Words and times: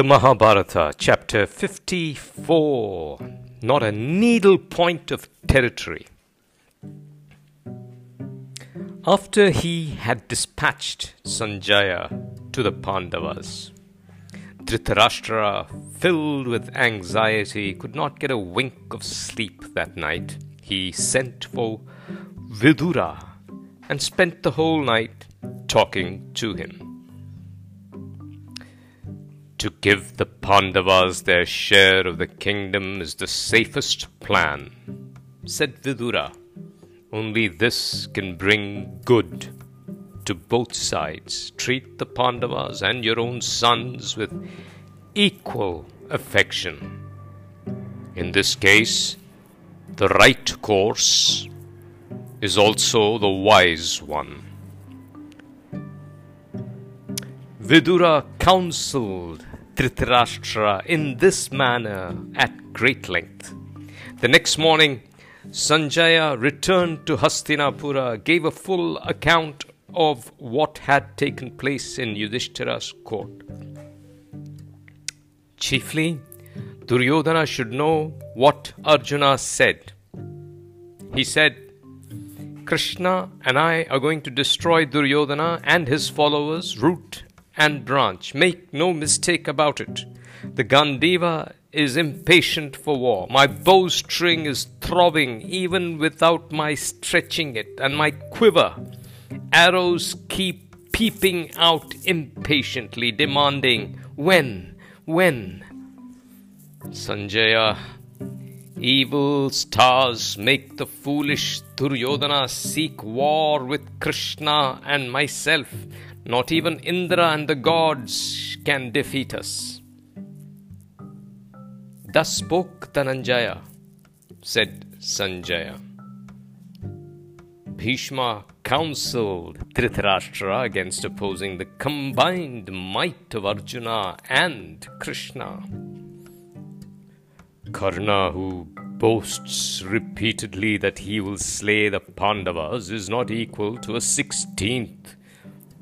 The 0.00 0.04
Mahabharata, 0.04 0.94
chapter 0.96 1.46
54. 1.46 3.18
Not 3.60 3.82
a 3.82 3.92
needle 3.92 4.56
point 4.56 5.10
of 5.10 5.28
territory. 5.46 6.06
After 9.06 9.50
he 9.50 9.90
had 9.90 10.26
dispatched 10.26 11.12
Sanjaya 11.24 12.08
to 12.52 12.62
the 12.62 12.72
Pandavas, 12.72 13.72
Dhritarashtra, 14.64 15.66
filled 15.98 16.46
with 16.46 16.74
anxiety, 16.74 17.74
could 17.74 17.94
not 17.94 18.18
get 18.18 18.30
a 18.30 18.38
wink 18.38 18.94
of 18.94 19.04
sleep 19.04 19.74
that 19.74 19.98
night. 19.98 20.38
He 20.62 20.92
sent 20.92 21.44
for 21.44 21.78
Vidura 22.50 23.22
and 23.90 24.00
spent 24.00 24.44
the 24.44 24.52
whole 24.52 24.82
night 24.82 25.26
talking 25.68 26.32
to 26.36 26.54
him. 26.54 26.89
To 29.60 29.68
give 29.68 30.16
the 30.16 30.24
Pandavas 30.24 31.20
their 31.20 31.44
share 31.44 32.06
of 32.06 32.16
the 32.16 32.26
kingdom 32.26 33.02
is 33.02 33.16
the 33.16 33.26
safest 33.26 34.08
plan, 34.18 34.70
said 35.44 35.82
Vidura. 35.82 36.34
Only 37.12 37.48
this 37.48 38.06
can 38.06 38.36
bring 38.36 39.02
good 39.04 39.48
to 40.24 40.34
both 40.34 40.74
sides. 40.74 41.50
Treat 41.58 41.98
the 41.98 42.06
Pandavas 42.06 42.80
and 42.80 43.04
your 43.04 43.20
own 43.20 43.42
sons 43.42 44.16
with 44.16 44.32
equal 45.14 45.84
affection. 46.08 47.04
In 48.16 48.32
this 48.32 48.54
case, 48.54 49.18
the 49.96 50.08
right 50.08 50.62
course 50.62 51.46
is 52.40 52.56
also 52.56 53.18
the 53.18 53.28
wise 53.28 54.00
one. 54.00 54.42
Vidura 57.62 58.24
counseled 58.38 59.44
Dhritarashtra 59.80 60.84
in 60.84 61.16
this 61.16 61.50
manner 61.50 62.14
at 62.34 62.74
great 62.74 63.08
length. 63.08 63.54
The 64.20 64.28
next 64.28 64.58
morning, 64.58 65.00
Sanjaya 65.48 66.38
returned 66.38 67.06
to 67.06 67.16
Hastinapura, 67.16 68.22
gave 68.22 68.44
a 68.44 68.50
full 68.50 68.98
account 68.98 69.64
of 69.94 70.30
what 70.36 70.76
had 70.76 71.16
taken 71.16 71.52
place 71.52 71.98
in 71.98 72.14
Yudhishthira's 72.14 72.92
court. 73.04 73.30
Chiefly, 75.56 76.20
Duryodhana 76.84 77.46
should 77.46 77.72
know 77.72 78.12
what 78.34 78.74
Arjuna 78.84 79.38
said. 79.38 79.94
He 81.14 81.24
said, 81.24 81.56
Krishna 82.66 83.30
and 83.46 83.58
I 83.58 83.84
are 83.84 83.98
going 83.98 84.20
to 84.22 84.30
destroy 84.30 84.84
Duryodhana 84.84 85.62
and 85.64 85.88
his 85.88 86.10
followers, 86.10 86.76
root 86.76 87.22
and 87.56 87.84
branch. 87.84 88.34
Make 88.34 88.72
no 88.72 88.92
mistake 88.92 89.48
about 89.48 89.80
it. 89.80 90.04
The 90.54 90.64
Gandiva 90.64 91.52
is 91.72 91.96
impatient 91.96 92.76
for 92.76 92.96
war. 92.98 93.26
My 93.30 93.46
bowstring 93.46 94.46
is 94.46 94.66
throbbing 94.80 95.42
even 95.42 95.98
without 95.98 96.50
my 96.50 96.74
stretching 96.74 97.56
it, 97.56 97.78
and 97.80 97.96
my 97.96 98.10
quiver. 98.10 98.74
Arrows 99.52 100.16
keep 100.28 100.92
peeping 100.92 101.50
out 101.56 101.94
impatiently, 102.04 103.12
demanding, 103.12 104.00
When? 104.16 104.74
When? 105.04 105.64
Sanjaya, 106.88 107.76
evil 108.78 109.50
stars 109.50 110.36
make 110.36 110.76
the 110.76 110.86
foolish 110.86 111.60
Duryodhana 111.76 112.48
seek 112.48 113.02
war 113.02 113.64
with 113.64 114.00
Krishna 114.00 114.80
and 114.84 115.12
myself. 115.12 115.68
Not 116.30 116.52
even 116.52 116.78
Indra 116.78 117.30
and 117.30 117.48
the 117.48 117.56
gods 117.56 118.56
can 118.64 118.92
defeat 118.92 119.34
us. 119.34 119.80
Thus 122.04 122.36
spoke 122.36 122.92
Dhananjaya, 122.92 123.58
said 124.40 124.86
Sanjaya. 125.00 125.80
Bhishma 127.76 128.44
counseled 128.62 129.58
Dhritarashtra 129.74 130.66
against 130.66 131.04
opposing 131.04 131.58
the 131.58 131.64
combined 131.64 132.70
might 132.70 133.34
of 133.34 133.44
Arjuna 133.44 134.16
and 134.28 134.86
Krishna. 135.00 135.64
Karna, 137.72 138.30
who 138.30 138.68
boasts 138.76 139.82
repeatedly 139.82 140.76
that 140.76 141.00
he 141.00 141.20
will 141.20 141.38
slay 141.38 141.88
the 141.88 141.98
Pandavas, 141.98 142.88
is 142.90 143.08
not 143.08 143.32
equal 143.32 143.76
to 143.78 143.96
a 143.96 144.00
sixteenth 144.00 145.16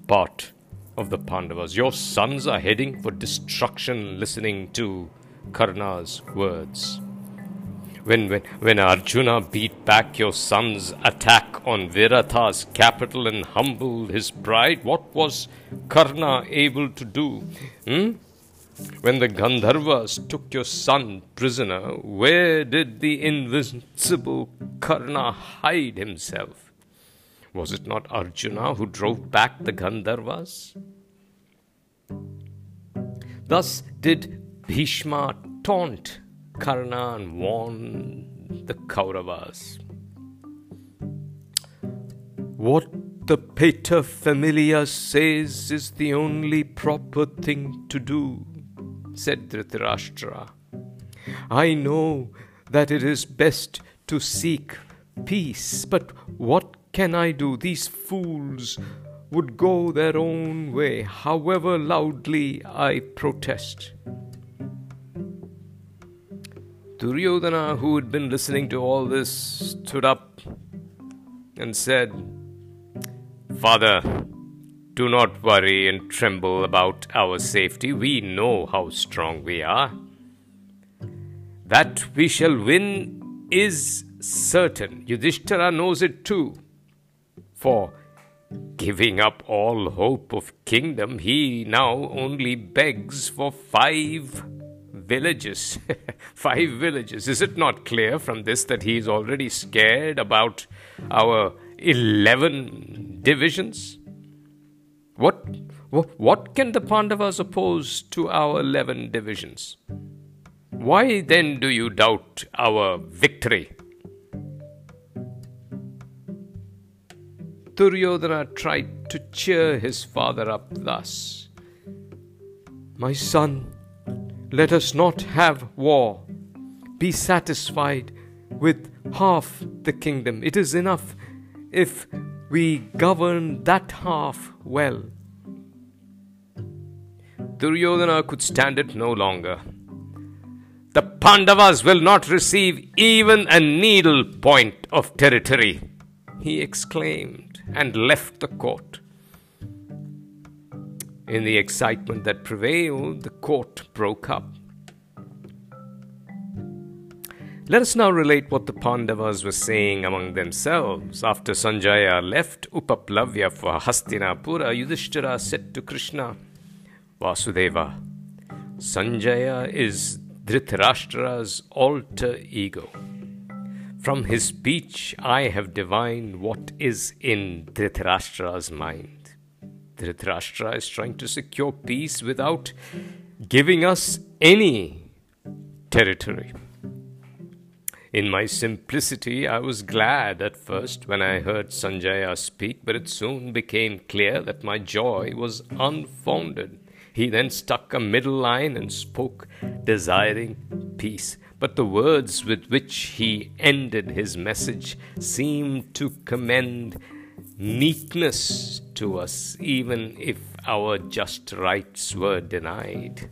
part 0.08 0.52
of 0.96 1.10
the 1.10 1.18
Pandavas. 1.18 1.76
Your 1.76 1.92
sons 1.92 2.46
are 2.46 2.58
heading 2.58 3.00
for 3.00 3.12
destruction 3.12 4.18
listening 4.18 4.72
to 4.72 5.08
Karna's 5.52 6.22
words. 6.34 7.00
When, 8.04 8.30
when, 8.30 8.42
when 8.60 8.78
Arjuna 8.78 9.42
beat 9.42 9.84
back 9.84 10.18
your 10.18 10.32
son's 10.32 10.94
attack 11.04 11.60
on 11.66 11.90
Virata's 11.90 12.66
capital 12.72 13.28
and 13.28 13.44
humbled 13.44 14.10
his 14.10 14.30
pride, 14.30 14.82
what 14.82 15.14
was 15.14 15.46
Karna 15.88 16.44
able 16.48 16.88
to 16.88 17.04
do? 17.04 17.44
Hmm? 17.86 18.12
When 19.02 19.18
the 19.18 19.28
Gandharvas 19.28 20.26
took 20.28 20.54
your 20.54 20.64
son 20.64 21.22
prisoner, 21.36 21.96
where 21.96 22.64
did 22.64 23.00
the 23.00 23.22
invincible 23.22 24.48
Karna 24.80 25.32
hide 25.32 25.98
himself? 25.98 26.67
Was 27.54 27.72
it 27.72 27.86
not 27.86 28.06
Arjuna 28.10 28.74
who 28.74 28.86
drove 28.86 29.30
back 29.30 29.64
the 29.64 29.72
Gandharvas? 29.72 30.76
Thus 33.46 33.82
did 34.00 34.42
Bhishma 34.66 35.34
taunt 35.62 36.20
Karna 36.58 37.14
and 37.14 37.38
warn 37.38 38.64
the 38.66 38.74
Kauravas. 38.74 39.78
What 42.56 42.86
the 43.26 43.38
pater 43.38 44.02
says 44.02 45.70
is 45.70 45.90
the 45.92 46.12
only 46.14 46.64
proper 46.64 47.26
thing 47.26 47.86
to 47.88 47.98
do, 47.98 48.44
said 49.14 49.48
Dhritarashtra. 49.48 50.50
I 51.50 51.74
know 51.74 52.30
that 52.70 52.90
it 52.90 53.02
is 53.02 53.24
best 53.24 53.80
to 54.08 54.18
seek 54.18 54.76
peace, 55.24 55.84
but 55.84 56.12
what 56.38 56.87
can 56.92 57.14
I 57.14 57.32
do? 57.32 57.56
These 57.56 57.88
fools 57.88 58.78
would 59.30 59.56
go 59.56 59.92
their 59.92 60.16
own 60.16 60.72
way, 60.72 61.02
however 61.02 61.78
loudly 61.78 62.62
I 62.64 63.00
protest. 63.00 63.92
Duryodhana, 66.98 67.76
who 67.76 67.94
had 67.94 68.10
been 68.10 68.28
listening 68.28 68.68
to 68.70 68.78
all 68.78 69.06
this, 69.06 69.30
stood 69.30 70.04
up 70.04 70.40
and 71.56 71.76
said, 71.76 72.12
Father, 73.60 74.00
do 74.94 75.08
not 75.08 75.42
worry 75.42 75.88
and 75.88 76.10
tremble 76.10 76.64
about 76.64 77.06
our 77.14 77.38
safety. 77.38 77.92
We 77.92 78.20
know 78.20 78.66
how 78.66 78.88
strong 78.88 79.44
we 79.44 79.62
are. 79.62 79.92
That 81.66 82.04
we 82.16 82.26
shall 82.26 82.56
win 82.56 83.46
is 83.50 84.04
certain. 84.20 85.04
Yudhishthira 85.06 85.70
knows 85.70 86.02
it 86.02 86.24
too. 86.24 86.56
For 87.58 87.92
giving 88.76 89.18
up 89.18 89.42
all 89.48 89.90
hope 89.90 90.32
of 90.32 90.52
kingdom, 90.64 91.18
he 91.18 91.64
now 91.64 92.08
only 92.10 92.54
begs 92.54 93.28
for 93.28 93.50
five 93.50 94.44
villages. 94.92 95.76
five 96.36 96.70
villages. 96.70 97.26
Is 97.26 97.42
it 97.42 97.56
not 97.56 97.84
clear 97.84 98.20
from 98.20 98.44
this 98.44 98.62
that 98.66 98.84
he 98.84 98.96
is 98.96 99.08
already 99.08 99.48
scared 99.48 100.20
about 100.20 100.68
our 101.10 101.52
11 101.78 103.18
divisions? 103.22 103.98
What, 105.16 105.44
what, 105.90 106.54
can 106.54 106.70
the 106.70 106.80
Pandavas 106.80 107.40
oppose 107.40 108.02
to 108.02 108.30
our 108.30 108.60
11 108.60 109.10
divisions? 109.10 109.78
Why 110.70 111.22
then 111.22 111.58
do 111.58 111.68
you 111.68 111.90
doubt 111.90 112.44
our 112.56 112.98
victory? 112.98 113.72
Duryodhana 117.78 118.46
tried 118.56 119.08
to 119.08 119.20
cheer 119.30 119.78
his 119.78 120.02
father 120.02 120.50
up 120.50 120.66
thus 120.70 121.48
My 122.96 123.12
son, 123.12 123.72
let 124.50 124.72
us 124.72 124.94
not 124.94 125.22
have 125.22 125.68
war. 125.76 126.24
Be 126.98 127.12
satisfied 127.12 128.10
with 128.50 128.90
half 129.14 129.62
the 129.82 129.92
kingdom. 129.92 130.42
It 130.42 130.56
is 130.56 130.74
enough 130.74 131.14
if 131.70 132.08
we 132.50 132.78
govern 132.96 133.62
that 133.62 133.92
half 133.92 134.52
well. 134.64 135.04
Duryodhana 137.58 138.24
could 138.24 138.42
stand 138.42 138.80
it 138.80 138.96
no 138.96 139.12
longer. 139.12 139.60
The 140.94 141.02
Pandavas 141.02 141.84
will 141.84 142.00
not 142.00 142.28
receive 142.28 142.90
even 142.96 143.46
a 143.48 143.60
needle 143.60 144.24
point 144.24 144.88
of 144.90 145.16
territory, 145.16 145.87
he 146.48 146.62
exclaimed 146.62 147.62
and 147.74 147.94
left 147.94 148.40
the 148.40 148.48
court. 148.48 149.00
In 151.28 151.44
the 151.44 151.58
excitement 151.58 152.24
that 152.24 152.42
prevailed, 152.42 153.22
the 153.22 153.30
court 153.48 153.82
broke 153.92 154.30
up. 154.30 154.46
Let 157.68 157.82
us 157.82 157.94
now 157.94 158.10
relate 158.10 158.50
what 158.50 158.64
the 158.64 158.72
Pandavas 158.72 159.44
were 159.44 159.52
saying 159.52 160.06
among 160.06 160.32
themselves. 160.32 161.22
After 161.22 161.52
Sanjaya 161.52 162.22
left 162.22 162.70
Upaplavya 162.70 163.52
for 163.52 163.78
Hastinapura, 163.78 164.74
Yudhishthira 164.74 165.38
said 165.38 165.74
to 165.74 165.82
Krishna, 165.82 166.34
Vasudeva, 167.20 168.00
Sanjaya 168.78 169.70
is 169.70 170.18
Dhritarashtra's 170.46 171.64
alter 171.72 172.38
ego. 172.48 172.88
From 174.00 174.24
his 174.24 174.44
speech, 174.44 175.14
I 175.18 175.48
have 175.48 175.74
divined 175.74 176.40
what 176.40 176.70
is 176.78 177.14
in 177.20 177.68
Dhritarashtra's 177.72 178.70
mind. 178.70 179.34
Dhritarashtra 179.96 180.76
is 180.76 180.88
trying 180.88 181.16
to 181.16 181.26
secure 181.26 181.72
peace 181.72 182.22
without 182.22 182.72
giving 183.48 183.84
us 183.84 184.20
any 184.40 185.10
territory. 185.90 186.52
In 188.12 188.30
my 188.30 188.46
simplicity, 188.46 189.48
I 189.48 189.58
was 189.58 189.82
glad 189.82 190.40
at 190.40 190.56
first 190.56 191.08
when 191.08 191.20
I 191.20 191.40
heard 191.40 191.68
Sanjaya 191.68 192.38
speak, 192.38 192.80
but 192.84 192.96
it 192.96 193.08
soon 193.08 193.52
became 193.52 194.00
clear 194.08 194.40
that 194.42 194.64
my 194.64 194.78
joy 194.78 195.32
was 195.36 195.62
unfounded. 195.70 196.78
He 197.12 197.28
then 197.28 197.50
stuck 197.50 197.92
a 197.92 198.00
middle 198.00 198.36
line 198.36 198.76
and 198.76 198.92
spoke, 198.92 199.48
desiring 199.82 200.94
peace. 200.98 201.36
But 201.58 201.74
the 201.74 201.84
words 201.84 202.44
with 202.44 202.66
which 202.66 202.94
he 203.16 203.50
ended 203.58 204.12
his 204.12 204.36
message 204.36 204.96
seemed 205.18 205.92
to 205.94 206.10
commend 206.24 207.00
meekness 207.58 208.80
to 208.94 209.18
us, 209.18 209.56
even 209.58 210.16
if 210.18 210.38
our 210.66 210.98
just 210.98 211.52
rights 211.52 212.14
were 212.14 212.40
denied. 212.40 213.28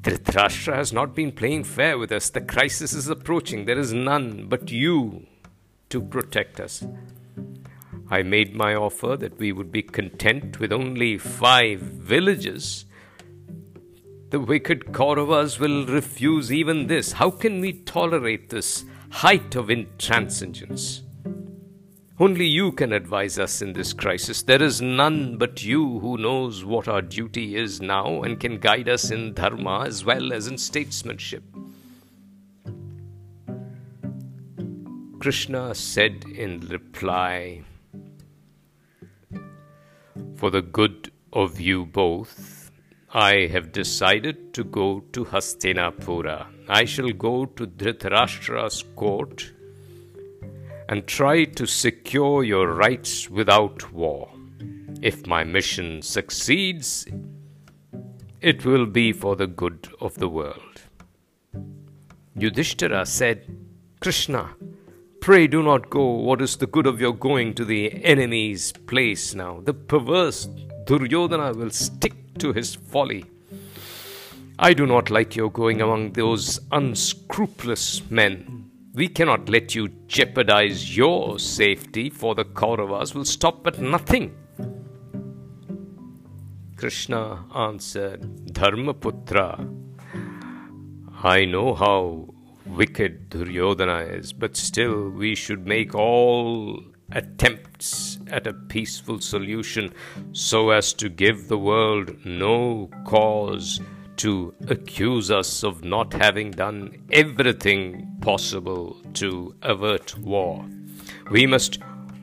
Dhritarashtra 0.00 0.76
has 0.76 0.92
not 0.92 1.14
been 1.14 1.32
playing 1.32 1.64
fair 1.64 1.98
with 1.98 2.12
us. 2.12 2.30
The 2.30 2.40
crisis 2.40 2.92
is 2.92 3.08
approaching. 3.08 3.64
There 3.64 3.78
is 3.78 3.92
none 3.92 4.46
but 4.48 4.70
you 4.70 5.26
to 5.90 6.00
protect 6.00 6.60
us. 6.60 6.86
I 8.08 8.22
made 8.22 8.54
my 8.54 8.74
offer 8.74 9.16
that 9.16 9.38
we 9.38 9.50
would 9.52 9.72
be 9.72 9.82
content 9.82 10.60
with 10.60 10.72
only 10.72 11.18
five 11.18 11.80
villages 11.80 12.84
the 14.30 14.40
wicked 14.40 14.86
Kauravas 14.86 15.60
will 15.60 15.86
refuse 15.86 16.52
even 16.52 16.88
this. 16.88 17.12
How 17.12 17.30
can 17.30 17.60
we 17.60 17.72
tolerate 17.72 18.48
this 18.48 18.84
height 19.10 19.54
of 19.54 19.68
intransigence? 19.68 21.02
Only 22.18 22.46
you 22.46 22.72
can 22.72 22.92
advise 22.92 23.38
us 23.38 23.62
in 23.62 23.74
this 23.74 23.92
crisis. 23.92 24.42
There 24.42 24.62
is 24.62 24.80
none 24.80 25.36
but 25.36 25.62
you 25.62 26.00
who 26.00 26.16
knows 26.16 26.64
what 26.64 26.88
our 26.88 27.02
duty 27.02 27.56
is 27.56 27.80
now 27.80 28.22
and 28.22 28.40
can 28.40 28.58
guide 28.58 28.88
us 28.88 29.10
in 29.10 29.34
dharma 29.34 29.84
as 29.86 30.04
well 30.04 30.32
as 30.32 30.46
in 30.48 30.56
statesmanship. 30.56 31.44
Krishna 35.20 35.74
said 35.74 36.24
in 36.24 36.60
reply, 36.60 37.62
For 40.36 40.50
the 40.50 40.62
good 40.62 41.12
of 41.32 41.60
you 41.60 41.84
both, 41.84 42.55
I 43.16 43.46
have 43.46 43.72
decided 43.72 44.52
to 44.52 44.62
go 44.62 45.00
to 45.12 45.24
Hastinapura. 45.24 46.48
I 46.68 46.84
shall 46.84 47.12
go 47.12 47.46
to 47.46 47.66
Dhritarashtra's 47.66 48.84
court 48.94 49.52
and 50.90 51.06
try 51.06 51.44
to 51.44 51.66
secure 51.66 52.44
your 52.44 52.74
rights 52.74 53.30
without 53.30 53.90
war. 53.90 54.28
If 55.00 55.26
my 55.26 55.44
mission 55.44 56.02
succeeds, 56.02 57.06
it 58.42 58.66
will 58.66 58.84
be 58.84 59.14
for 59.14 59.34
the 59.34 59.46
good 59.46 59.88
of 59.98 60.16
the 60.16 60.28
world. 60.28 60.82
Yudhishthira 62.34 63.06
said, 63.06 63.46
Krishna, 64.00 64.50
pray 65.22 65.46
do 65.46 65.62
not 65.62 65.88
go. 65.88 66.04
What 66.04 66.42
is 66.42 66.58
the 66.58 66.66
good 66.66 66.86
of 66.86 67.00
your 67.00 67.14
going 67.14 67.54
to 67.54 67.64
the 67.64 68.04
enemy's 68.04 68.72
place 68.72 69.34
now? 69.34 69.62
The 69.64 69.72
perverse 69.72 70.50
Duryodhana 70.84 71.54
will 71.54 71.70
stick 71.70 72.12
to 72.36 72.52
his 72.52 72.74
folly. 72.74 73.24
I 74.58 74.72
do 74.72 74.86
not 74.86 75.10
like 75.10 75.36
your 75.36 75.50
going 75.50 75.82
among 75.82 76.12
those 76.12 76.60
unscrupulous 76.72 78.02
men. 78.10 78.70
We 78.94 79.08
cannot 79.08 79.50
let 79.50 79.74
you 79.74 79.88
jeopardize 80.06 80.96
your 80.96 81.38
safety, 81.38 82.08
for 82.08 82.34
the 82.34 82.44
Kauravas 82.44 83.14
will 83.14 83.26
stop 83.26 83.66
at 83.66 83.78
nothing. 83.78 84.34
Krishna 86.76 87.44
answered, 87.54 88.22
Dharmaputra, 88.52 89.68
I 91.22 91.44
know 91.44 91.74
how 91.74 92.34
wicked 92.66 93.30
Duryodhana 93.30 94.00
is, 94.14 94.32
but 94.32 94.56
still 94.56 95.10
we 95.10 95.34
should 95.34 95.66
make 95.66 95.94
all 95.94 96.82
attempts 97.12 98.18
at 98.28 98.46
a 98.46 98.52
peaceful 98.52 99.20
solution 99.20 99.92
so 100.32 100.70
as 100.70 100.92
to 100.94 101.08
give 101.08 101.48
the 101.48 101.58
world 101.58 102.16
no 102.24 102.90
cause 103.04 103.80
to 104.16 104.54
accuse 104.68 105.30
us 105.30 105.62
of 105.62 105.84
not 105.84 106.12
having 106.12 106.50
done 106.50 106.96
everything 107.12 108.16
possible 108.20 108.96
to 109.12 109.54
avert 109.62 110.18
war. 110.18 110.64
We 111.30 111.46
must 111.46 111.78